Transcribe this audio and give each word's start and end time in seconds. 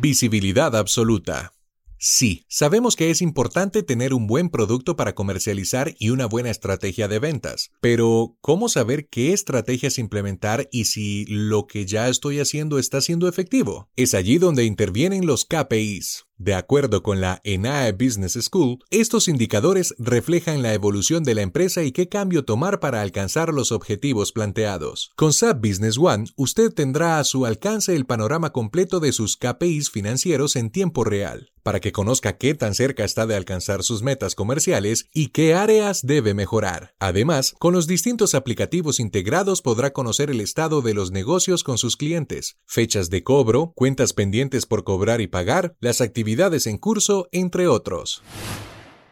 Visibilidad 0.00 0.74
absoluta. 0.74 1.52
Sí, 1.98 2.44
sabemos 2.48 2.94
que 2.94 3.10
es 3.10 3.22
importante 3.22 3.82
tener 3.82 4.12
un 4.12 4.26
buen 4.26 4.50
producto 4.50 4.96
para 4.96 5.14
comercializar 5.14 5.94
y 5.98 6.10
una 6.10 6.26
buena 6.26 6.50
estrategia 6.50 7.08
de 7.08 7.18
ventas, 7.18 7.70
pero 7.80 8.36
¿cómo 8.40 8.68
saber 8.68 9.08
qué 9.08 9.32
estrategias 9.32 9.98
implementar 9.98 10.68
y 10.70 10.84
si 10.84 11.24
lo 11.26 11.66
que 11.66 11.86
ya 11.86 12.08
estoy 12.08 12.40
haciendo 12.40 12.78
está 12.78 13.00
siendo 13.00 13.28
efectivo? 13.28 13.88
Es 13.96 14.14
allí 14.14 14.38
donde 14.38 14.64
intervienen 14.64 15.26
los 15.26 15.46
KPIs. 15.46 16.26
De 16.38 16.52
acuerdo 16.52 17.02
con 17.02 17.22
la 17.22 17.40
ENAE 17.44 17.92
Business 17.92 18.34
School, 18.34 18.84
estos 18.90 19.26
indicadores 19.26 19.94
reflejan 19.98 20.60
la 20.60 20.74
evolución 20.74 21.24
de 21.24 21.34
la 21.34 21.40
empresa 21.40 21.82
y 21.82 21.92
qué 21.92 22.10
cambio 22.10 22.44
tomar 22.44 22.78
para 22.78 23.00
alcanzar 23.00 23.54
los 23.54 23.72
objetivos 23.72 24.32
planteados. 24.32 25.12
Con 25.16 25.32
SAP 25.32 25.66
Business 25.66 25.96
One, 25.96 26.26
usted 26.36 26.74
tendrá 26.74 27.18
a 27.18 27.24
su 27.24 27.46
alcance 27.46 27.96
el 27.96 28.04
panorama 28.04 28.52
completo 28.52 29.00
de 29.00 29.12
sus 29.12 29.38
KPIs 29.38 29.90
financieros 29.90 30.56
en 30.56 30.68
tiempo 30.68 31.04
real, 31.04 31.52
para 31.62 31.80
que 31.80 31.90
conozca 31.90 32.36
qué 32.36 32.54
tan 32.54 32.74
cerca 32.74 33.02
está 33.02 33.26
de 33.26 33.34
alcanzar 33.34 33.82
sus 33.82 34.02
metas 34.02 34.34
comerciales 34.34 35.08
y 35.14 35.28
qué 35.28 35.54
áreas 35.54 36.06
debe 36.06 36.34
mejorar. 36.34 36.94
Además, 37.00 37.54
con 37.58 37.72
los 37.72 37.86
distintos 37.86 38.34
aplicativos 38.34 39.00
integrados 39.00 39.62
podrá 39.62 39.94
conocer 39.94 40.30
el 40.30 40.42
estado 40.42 40.82
de 40.82 40.92
los 40.92 41.12
negocios 41.12 41.64
con 41.64 41.78
sus 41.78 41.96
clientes, 41.96 42.58
fechas 42.66 43.08
de 43.08 43.24
cobro, 43.24 43.72
cuentas 43.74 44.12
pendientes 44.12 44.66
por 44.66 44.84
cobrar 44.84 45.22
y 45.22 45.28
pagar, 45.28 45.74
las 45.80 46.02
actividades 46.02 46.25
actividades 46.26 46.66
en 46.66 46.76
curso, 46.78 47.28
entre 47.30 47.68
otros. 47.68 48.20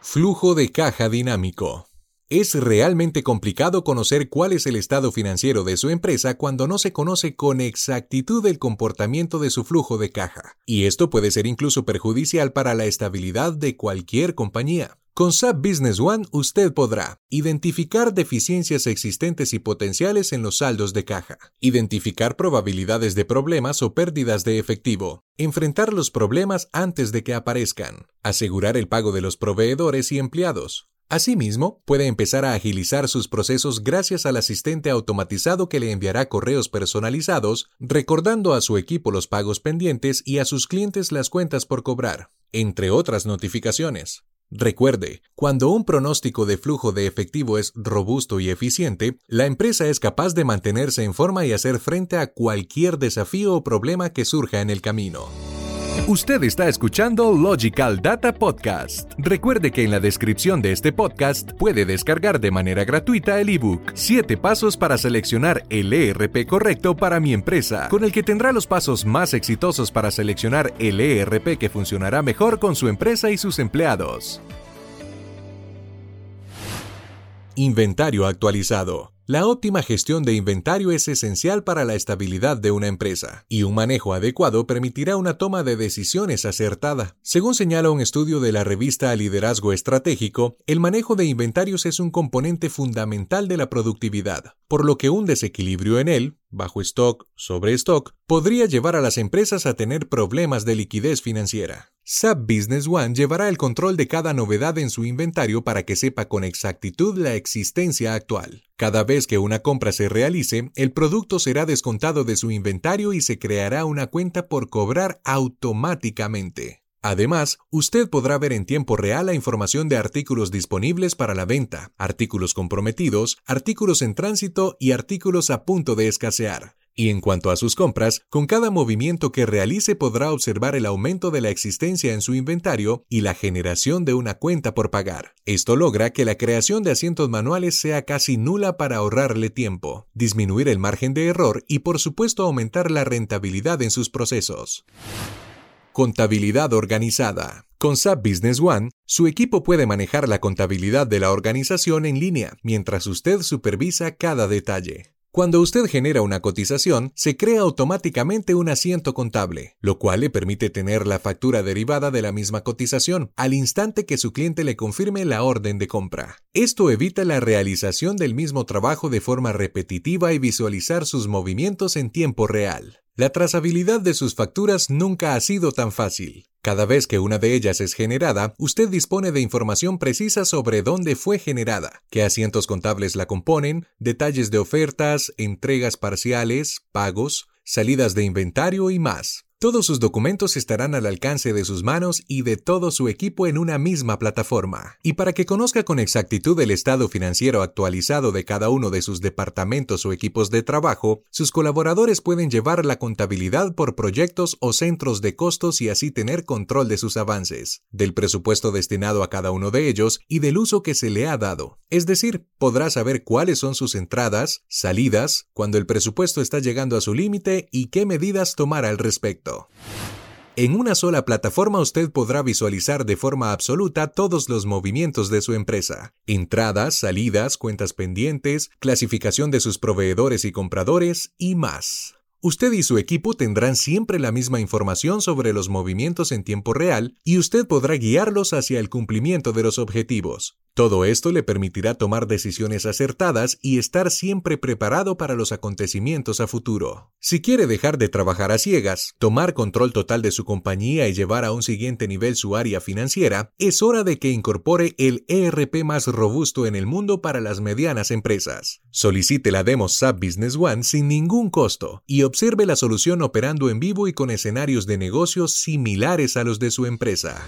Flujo 0.01 0.53
de 0.53 0.73
caja 0.73 1.07
dinámico. 1.07 1.87
Es 2.27 2.55
realmente 2.55 3.23
complicado 3.23 3.85
conocer 3.85 4.27
cuál 4.27 4.51
es 4.51 4.65
el 4.65 4.75
estado 4.75 5.13
financiero 5.13 5.63
de 5.63 5.77
su 5.77 5.89
empresa 5.91 6.35
cuando 6.35 6.67
no 6.67 6.77
se 6.77 6.91
conoce 6.91 7.33
con 7.37 7.61
exactitud 7.61 8.45
el 8.45 8.59
comportamiento 8.59 9.39
de 9.39 9.49
su 9.49 9.63
flujo 9.63 9.97
de 9.97 10.09
caja, 10.09 10.57
y 10.65 10.87
esto 10.87 11.09
puede 11.09 11.31
ser 11.31 11.47
incluso 11.47 11.85
perjudicial 11.85 12.51
para 12.51 12.73
la 12.73 12.83
estabilidad 12.83 13.53
de 13.53 13.77
cualquier 13.77 14.35
compañía. 14.35 14.97
Con 15.17 15.31
SAP 15.31 15.65
Business 15.65 16.01
One 16.01 16.25
usted 16.33 16.73
podrá 16.73 17.21
identificar 17.29 18.13
deficiencias 18.13 18.85
existentes 18.85 19.53
y 19.53 19.59
potenciales 19.59 20.33
en 20.33 20.41
los 20.41 20.57
saldos 20.57 20.91
de 20.91 21.05
caja, 21.05 21.37
identificar 21.61 22.35
probabilidades 22.35 23.15
de 23.15 23.23
problemas 23.23 23.81
o 23.81 23.93
pérdidas 23.93 24.43
de 24.43 24.59
efectivo, 24.59 25.23
enfrentar 25.37 25.93
los 25.93 26.11
problemas 26.11 26.67
antes 26.73 27.13
de 27.13 27.23
que 27.23 27.33
aparezcan, 27.33 28.07
asegurar 28.23 28.75
el 28.75 28.89
pago 28.89 29.13
de 29.13 29.21
los 29.21 29.37
proveedores 29.37 30.11
y 30.11 30.19
empleados, 30.19 30.89
Asimismo, 31.07 31.83
puede 31.85 32.07
empezar 32.07 32.45
a 32.45 32.55
agilizar 32.55 33.07
sus 33.07 33.27
procesos 33.27 33.83
gracias 33.83 34.25
al 34.25 34.37
asistente 34.37 34.89
automatizado 34.89 35.69
que 35.69 35.79
le 35.79 35.91
enviará 35.91 36.27
correos 36.29 36.67
personalizados, 36.67 37.69
recordando 37.79 38.53
a 38.53 38.59
su 38.59 38.75
equipo 38.77 39.11
los 39.11 39.27
pagos 39.27 39.59
pendientes 39.59 40.23
y 40.25 40.39
a 40.39 40.45
sus 40.45 40.65
clientes 40.65 41.11
las 41.11 41.29
cuentas 41.29 41.67
por 41.67 41.83
cobrar, 41.83 42.31
entre 42.51 42.89
otras 42.89 43.27
notificaciones. 43.27 44.23
Recuerde, 44.51 45.21
cuando 45.33 45.69
un 45.69 45.85
pronóstico 45.85 46.45
de 46.45 46.57
flujo 46.57 46.91
de 46.91 47.07
efectivo 47.07 47.57
es 47.57 47.71
robusto 47.75 48.39
y 48.39 48.49
eficiente, 48.49 49.17
la 49.27 49.45
empresa 49.45 49.87
es 49.87 49.99
capaz 49.99 50.33
de 50.33 50.45
mantenerse 50.45 51.03
en 51.03 51.13
forma 51.13 51.45
y 51.45 51.53
hacer 51.53 51.79
frente 51.79 52.17
a 52.17 52.31
cualquier 52.31 52.97
desafío 52.97 53.55
o 53.55 53.63
problema 53.63 54.11
que 54.11 54.25
surja 54.25 54.61
en 54.61 54.69
el 54.69 54.81
camino. 54.81 55.44
Usted 56.03 56.43
está 56.43 56.67
escuchando 56.67 57.31
Logical 57.31 57.99
Data 57.99 58.31
Podcast. 58.31 59.11
Recuerde 59.17 59.71
que 59.71 59.83
en 59.83 59.89
la 59.89 59.99
descripción 59.99 60.61
de 60.61 60.71
este 60.71 60.93
podcast 60.93 61.53
puede 61.53 61.83
descargar 61.83 62.39
de 62.39 62.51
manera 62.51 62.85
gratuita 62.85 63.41
el 63.41 63.49
ebook 63.49 63.81
7 63.95 64.37
pasos 64.37 64.77
para 64.77 64.99
seleccionar 64.99 65.63
el 65.71 65.91
ERP 65.91 66.45
correcto 66.45 66.95
para 66.95 67.19
mi 67.19 67.33
empresa, 67.33 67.87
con 67.89 68.03
el 68.03 68.11
que 68.11 68.21
tendrá 68.21 68.51
los 68.51 68.67
pasos 68.67 69.03
más 69.03 69.33
exitosos 69.33 69.91
para 69.91 70.11
seleccionar 70.11 70.75
el 70.77 71.01
ERP 71.01 71.57
que 71.57 71.69
funcionará 71.69 72.21
mejor 72.21 72.59
con 72.59 72.75
su 72.75 72.87
empresa 72.87 73.31
y 73.31 73.39
sus 73.39 73.57
empleados. 73.57 74.41
Inventario 77.57 78.25
actualizado. 78.25 79.13
La 79.27 79.47
óptima 79.47 79.81
gestión 79.81 80.23
de 80.23 80.33
inventario 80.33 80.91
es 80.91 81.07
esencial 81.07 81.63
para 81.63 81.85
la 81.85 81.95
estabilidad 81.95 82.57
de 82.57 82.71
una 82.71 82.87
empresa, 82.87 83.45
y 83.47 83.63
un 83.63 83.73
manejo 83.73 84.13
adecuado 84.13 84.67
permitirá 84.67 85.15
una 85.15 85.37
toma 85.37 85.63
de 85.63 85.77
decisiones 85.77 86.43
acertada. 86.43 87.15
Según 87.21 87.55
señala 87.55 87.91
un 87.91 88.01
estudio 88.01 88.41
de 88.41 88.51
la 88.51 88.65
revista 88.65 89.15
Liderazgo 89.15 89.71
Estratégico, 89.71 90.57
el 90.67 90.81
manejo 90.81 91.15
de 91.15 91.27
inventarios 91.27 91.85
es 91.85 92.01
un 92.01 92.11
componente 92.11 92.69
fundamental 92.69 93.47
de 93.47 93.55
la 93.55 93.69
productividad, 93.69 94.55
por 94.67 94.83
lo 94.83 94.97
que 94.97 95.09
un 95.09 95.25
desequilibrio 95.25 95.99
en 95.99 96.09
él, 96.09 96.37
bajo 96.49 96.81
stock, 96.81 97.25
sobre 97.35 97.71
stock, 97.71 98.15
podría 98.27 98.65
llevar 98.65 98.97
a 98.97 99.01
las 99.01 99.17
empresas 99.17 99.65
a 99.65 99.75
tener 99.75 100.09
problemas 100.09 100.65
de 100.65 100.75
liquidez 100.75 101.21
financiera. 101.21 101.94
SAP 102.07 102.41
Business 102.41 102.87
One 102.87 103.15
llevará 103.15 103.49
el 103.49 103.57
control 103.57 103.97
de 103.97 104.07
cada 104.07 104.35
novedad 104.35 104.77
en 104.77 104.91
su 104.91 105.05
inventario 105.05 105.63
para 105.63 105.85
que 105.85 105.95
sepa 105.95 106.27
con 106.27 106.43
exactitud 106.43 107.17
la 107.17 107.33
existencia 107.33 108.13
actual. 108.13 108.61
Cada 108.75 109.03
vez 109.03 109.25
que 109.25 109.39
una 109.39 109.63
compra 109.63 109.91
se 109.91 110.07
realice, 110.07 110.69
el 110.75 110.91
producto 110.91 111.39
será 111.39 111.65
descontado 111.65 112.23
de 112.23 112.35
su 112.35 112.51
inventario 112.51 113.11
y 113.11 113.21
se 113.21 113.39
creará 113.39 113.85
una 113.85 114.05
cuenta 114.05 114.47
por 114.47 114.69
cobrar 114.69 115.19
automáticamente. 115.23 116.83
Además, 117.01 117.57
usted 117.71 118.07
podrá 118.07 118.37
ver 118.37 118.53
en 118.53 118.67
tiempo 118.67 118.97
real 118.97 119.25
la 119.25 119.33
información 119.33 119.89
de 119.89 119.97
artículos 119.97 120.51
disponibles 120.51 121.15
para 121.15 121.33
la 121.33 121.45
venta, 121.45 121.91
artículos 121.97 122.53
comprometidos, 122.53 123.39
artículos 123.47 124.03
en 124.03 124.13
tránsito 124.13 124.77
y 124.79 124.91
artículos 124.91 125.49
a 125.49 125.65
punto 125.65 125.95
de 125.95 126.07
escasear. 126.07 126.75
Y 126.97 127.09
en 127.09 127.19
cuanto 127.19 127.51
a 127.51 127.57
sus 127.57 127.75
compras, 127.75 128.21
con 128.29 128.47
cada 128.47 128.71
movimiento 128.71 129.33
que 129.33 129.45
realice 129.45 129.95
podrá 129.95 130.31
observar 130.31 130.77
el 130.77 130.85
aumento 130.85 131.29
de 131.29 131.41
la 131.41 131.49
existencia 131.49 132.13
en 132.13 132.21
su 132.21 132.33
inventario 132.35 133.03
y 133.09 133.19
la 133.19 133.33
generación 133.33 134.05
de 134.05 134.13
una 134.13 134.35
cuenta 134.35 134.73
por 134.73 134.91
pagar. 134.91 135.33
Esto 135.45 135.75
logra 135.75 136.11
que 136.11 136.23
la 136.23 136.37
creación 136.37 136.83
de 136.83 136.91
asientos 136.91 137.29
manuales 137.29 137.77
sea 137.77 138.03
casi 138.03 138.37
nula 138.37 138.77
para 138.77 138.97
ahorrarle 138.97 139.49
tiempo, 139.49 140.07
disminuir 140.13 140.69
el 140.69 140.79
margen 140.79 141.13
de 141.13 141.27
error 141.27 141.65
y 141.67 141.79
por 141.79 141.99
supuesto 141.99 142.43
aumentar 142.43 142.89
la 142.89 143.03
rentabilidad 143.03 143.81
en 143.81 143.91
sus 143.91 144.09
procesos. 144.09 144.85
Contabilidad 145.91 146.71
organizada. 146.71 147.65
Con 147.77 147.97
SAP 147.97 148.25
Business 148.25 148.61
One, 148.61 148.89
su 149.05 149.27
equipo 149.27 149.63
puede 149.63 149.85
manejar 149.85 150.29
la 150.29 150.39
contabilidad 150.39 151.07
de 151.07 151.19
la 151.19 151.31
organización 151.31 152.05
en 152.05 152.21
línea 152.21 152.57
mientras 152.63 153.05
usted 153.05 153.41
supervisa 153.41 154.15
cada 154.15 154.47
detalle. 154.47 155.15
Cuando 155.35 155.59
usted 155.59 155.85
genera 155.87 156.21
una 156.21 156.39
cotización, 156.39 157.11
se 157.13 157.35
crea 157.35 157.59
automáticamente 157.59 158.55
un 158.55 158.69
asiento 158.69 159.13
contable, 159.13 159.75
lo 159.81 159.99
cual 159.99 160.21
le 160.21 160.29
permite 160.29 160.69
tener 160.69 161.05
la 161.05 161.19
factura 161.19 161.61
derivada 161.61 162.09
de 162.09 162.21
la 162.21 162.31
misma 162.31 162.61
cotización 162.61 163.33
al 163.35 163.53
instante 163.53 164.05
que 164.05 164.17
su 164.17 164.31
cliente 164.31 164.63
le 164.63 164.77
confirme 164.77 165.25
la 165.25 165.43
orden 165.43 165.77
de 165.77 165.89
compra. 165.89 166.37
Esto 166.53 166.89
evita 166.89 167.25
la 167.25 167.41
realización 167.41 168.15
del 168.15 168.33
mismo 168.33 168.65
trabajo 168.65 169.09
de 169.09 169.19
forma 169.19 169.51
repetitiva 169.51 170.31
y 170.31 170.39
visualizar 170.39 171.05
sus 171.05 171.27
movimientos 171.27 171.97
en 171.97 172.11
tiempo 172.11 172.47
real. 172.47 173.01
La 173.17 173.31
trazabilidad 173.31 173.99
de 173.99 174.13
sus 174.13 174.35
facturas 174.35 174.89
nunca 174.89 175.35
ha 175.35 175.41
sido 175.41 175.73
tan 175.73 175.91
fácil. 175.91 176.45
Cada 176.65 176.87
vez 176.87 177.05
que 177.05 177.19
una 177.19 177.37
de 177.37 177.53
ellas 177.53 177.79
es 177.79 177.93
generada, 177.93 178.55
usted 178.57 178.89
dispone 178.89 179.31
de 179.31 179.39
información 179.39 179.99
precisa 179.99 180.45
sobre 180.45 180.81
dónde 180.81 181.15
fue 181.15 181.37
generada, 181.37 182.01
qué 182.09 182.23
asientos 182.23 182.65
contables 182.65 183.15
la 183.15 183.27
componen, 183.27 183.85
detalles 183.99 184.49
de 184.49 184.57
ofertas, 184.57 185.31
entregas 185.37 185.95
parciales, 185.95 186.81
pagos, 186.91 187.47
salidas 187.63 188.15
de 188.15 188.23
inventario 188.23 188.89
y 188.89 188.97
más. 188.97 189.44
Todos 189.65 189.87
sus 189.87 189.99
documentos 189.99 190.57
estarán 190.57 190.93
al 190.93 191.07
alcance 191.07 191.51
de 191.51 191.65
sus 191.65 191.81
manos 191.81 192.21
y 192.27 192.43
de 192.43 192.55
todo 192.55 192.91
su 192.91 193.09
equipo 193.09 193.47
en 193.47 193.57
una 193.57 193.79
misma 193.79 194.19
plataforma. 194.19 194.99
Y 195.01 195.13
para 195.13 195.33
que 195.33 195.47
conozca 195.47 195.81
con 195.81 195.97
exactitud 195.97 196.59
el 196.59 196.69
estado 196.69 197.09
financiero 197.09 197.63
actualizado 197.63 198.31
de 198.31 198.45
cada 198.45 198.69
uno 198.69 198.91
de 198.91 199.01
sus 199.01 199.21
departamentos 199.21 200.05
o 200.05 200.13
equipos 200.13 200.51
de 200.51 200.61
trabajo, 200.61 201.23
sus 201.31 201.49
colaboradores 201.49 202.21
pueden 202.21 202.51
llevar 202.51 202.85
la 202.85 202.99
contabilidad 202.99 203.73
por 203.73 203.95
proyectos 203.95 204.55
o 204.59 204.71
centros 204.71 205.21
de 205.21 205.35
costos 205.35 205.81
y 205.81 205.89
así 205.89 206.11
tener 206.11 206.45
control 206.45 206.87
de 206.87 206.99
sus 206.99 207.17
avances, 207.17 207.81
del 207.89 208.13
presupuesto 208.13 208.71
destinado 208.71 209.23
a 209.23 209.31
cada 209.31 209.49
uno 209.49 209.71
de 209.71 209.89
ellos 209.89 210.19
y 210.27 210.41
del 210.41 210.59
uso 210.59 210.83
que 210.83 210.93
se 210.93 211.09
le 211.09 211.25
ha 211.25 211.39
dado. 211.39 211.79
Es 211.89 212.05
decir, 212.05 212.45
podrá 212.59 212.91
saber 212.91 213.23
cuáles 213.23 213.57
son 213.57 213.73
sus 213.73 213.95
entradas, 213.95 214.63
salidas, 214.67 215.47
cuando 215.53 215.79
el 215.79 215.87
presupuesto 215.87 216.41
está 216.41 216.59
llegando 216.59 216.97
a 216.97 217.01
su 217.01 217.15
límite 217.15 217.67
y 217.71 217.87
qué 217.87 218.05
medidas 218.05 218.53
tomar 218.53 218.85
al 218.85 218.99
respecto. 218.99 219.54
En 220.57 220.73
una 220.73 220.95
sola 220.95 221.25
plataforma 221.25 221.81
usted 221.81 222.09
podrá 222.11 222.41
visualizar 222.41 223.05
de 223.05 223.17
forma 223.17 223.51
absoluta 223.51 224.07
todos 224.07 224.47
los 224.47 224.65
movimientos 224.65 225.29
de 225.29 225.41
su 225.41 225.51
empresa. 225.53 226.13
Entradas, 226.27 226.95
salidas, 226.95 227.57
cuentas 227.57 227.91
pendientes, 227.91 228.71
clasificación 228.79 229.51
de 229.51 229.59
sus 229.59 229.79
proveedores 229.79 230.45
y 230.45 230.53
compradores 230.53 231.33
y 231.37 231.55
más. 231.55 232.15
Usted 232.39 232.71
y 232.71 232.83
su 232.83 232.97
equipo 232.97 233.33
tendrán 233.33 233.75
siempre 233.75 234.17
la 234.17 234.31
misma 234.31 234.61
información 234.61 235.21
sobre 235.21 235.51
los 235.51 235.67
movimientos 235.67 236.31
en 236.31 236.45
tiempo 236.45 236.73
real 236.73 237.17
y 237.25 237.37
usted 237.37 237.67
podrá 237.67 237.95
guiarlos 237.95 238.53
hacia 238.53 238.79
el 238.79 238.89
cumplimiento 238.89 239.51
de 239.51 239.63
los 239.63 239.77
objetivos. 239.77 240.57
Todo 240.75 241.05
esto 241.05 241.31
le 241.31 241.41
permitirá 241.41 241.93
tomar 241.93 242.27
decisiones 242.27 242.85
acertadas 242.85 243.57
y 243.61 243.77
estar 243.77 244.11
siempre 244.11 244.57
preparado 244.57 245.15
para 245.15 245.33
los 245.33 245.53
acontecimientos 245.53 246.41
a 246.41 246.47
futuro. 246.47 247.13
Si 247.21 247.41
quiere 247.41 247.65
dejar 247.65 247.97
de 247.97 248.09
trabajar 248.09 248.51
a 248.51 248.57
ciegas, 248.57 249.15
tomar 249.17 249.53
control 249.53 249.93
total 249.93 250.21
de 250.21 250.31
su 250.31 250.43
compañía 250.43 251.07
y 251.07 251.13
llevar 251.13 251.45
a 251.45 251.53
un 251.53 251.63
siguiente 251.63 252.09
nivel 252.09 252.35
su 252.35 252.57
área 252.57 252.81
financiera, 252.81 253.53
es 253.57 253.81
hora 253.81 254.03
de 254.03 254.19
que 254.19 254.31
incorpore 254.31 254.95
el 254.97 255.23
ERP 255.29 255.85
más 255.85 256.07
robusto 256.07 256.65
en 256.65 256.75
el 256.75 256.85
mundo 256.85 257.21
para 257.21 257.39
las 257.39 257.61
medianas 257.61 258.11
empresas. 258.11 258.81
Solicite 258.91 259.51
la 259.51 259.63
demo 259.63 259.87
SAP 259.87 260.25
Business 260.25 260.57
One 260.57 260.83
sin 260.83 261.07
ningún 261.07 261.51
costo 261.51 262.03
y 262.05 262.23
observe 262.23 262.65
la 262.65 262.75
solución 262.75 263.21
operando 263.21 263.69
en 263.69 263.79
vivo 263.79 264.09
y 264.09 264.13
con 264.13 264.29
escenarios 264.29 264.85
de 264.85 264.97
negocios 264.97 265.53
similares 265.53 266.35
a 266.35 266.43
los 266.43 266.59
de 266.59 266.69
su 266.69 266.85
empresa. 266.85 267.47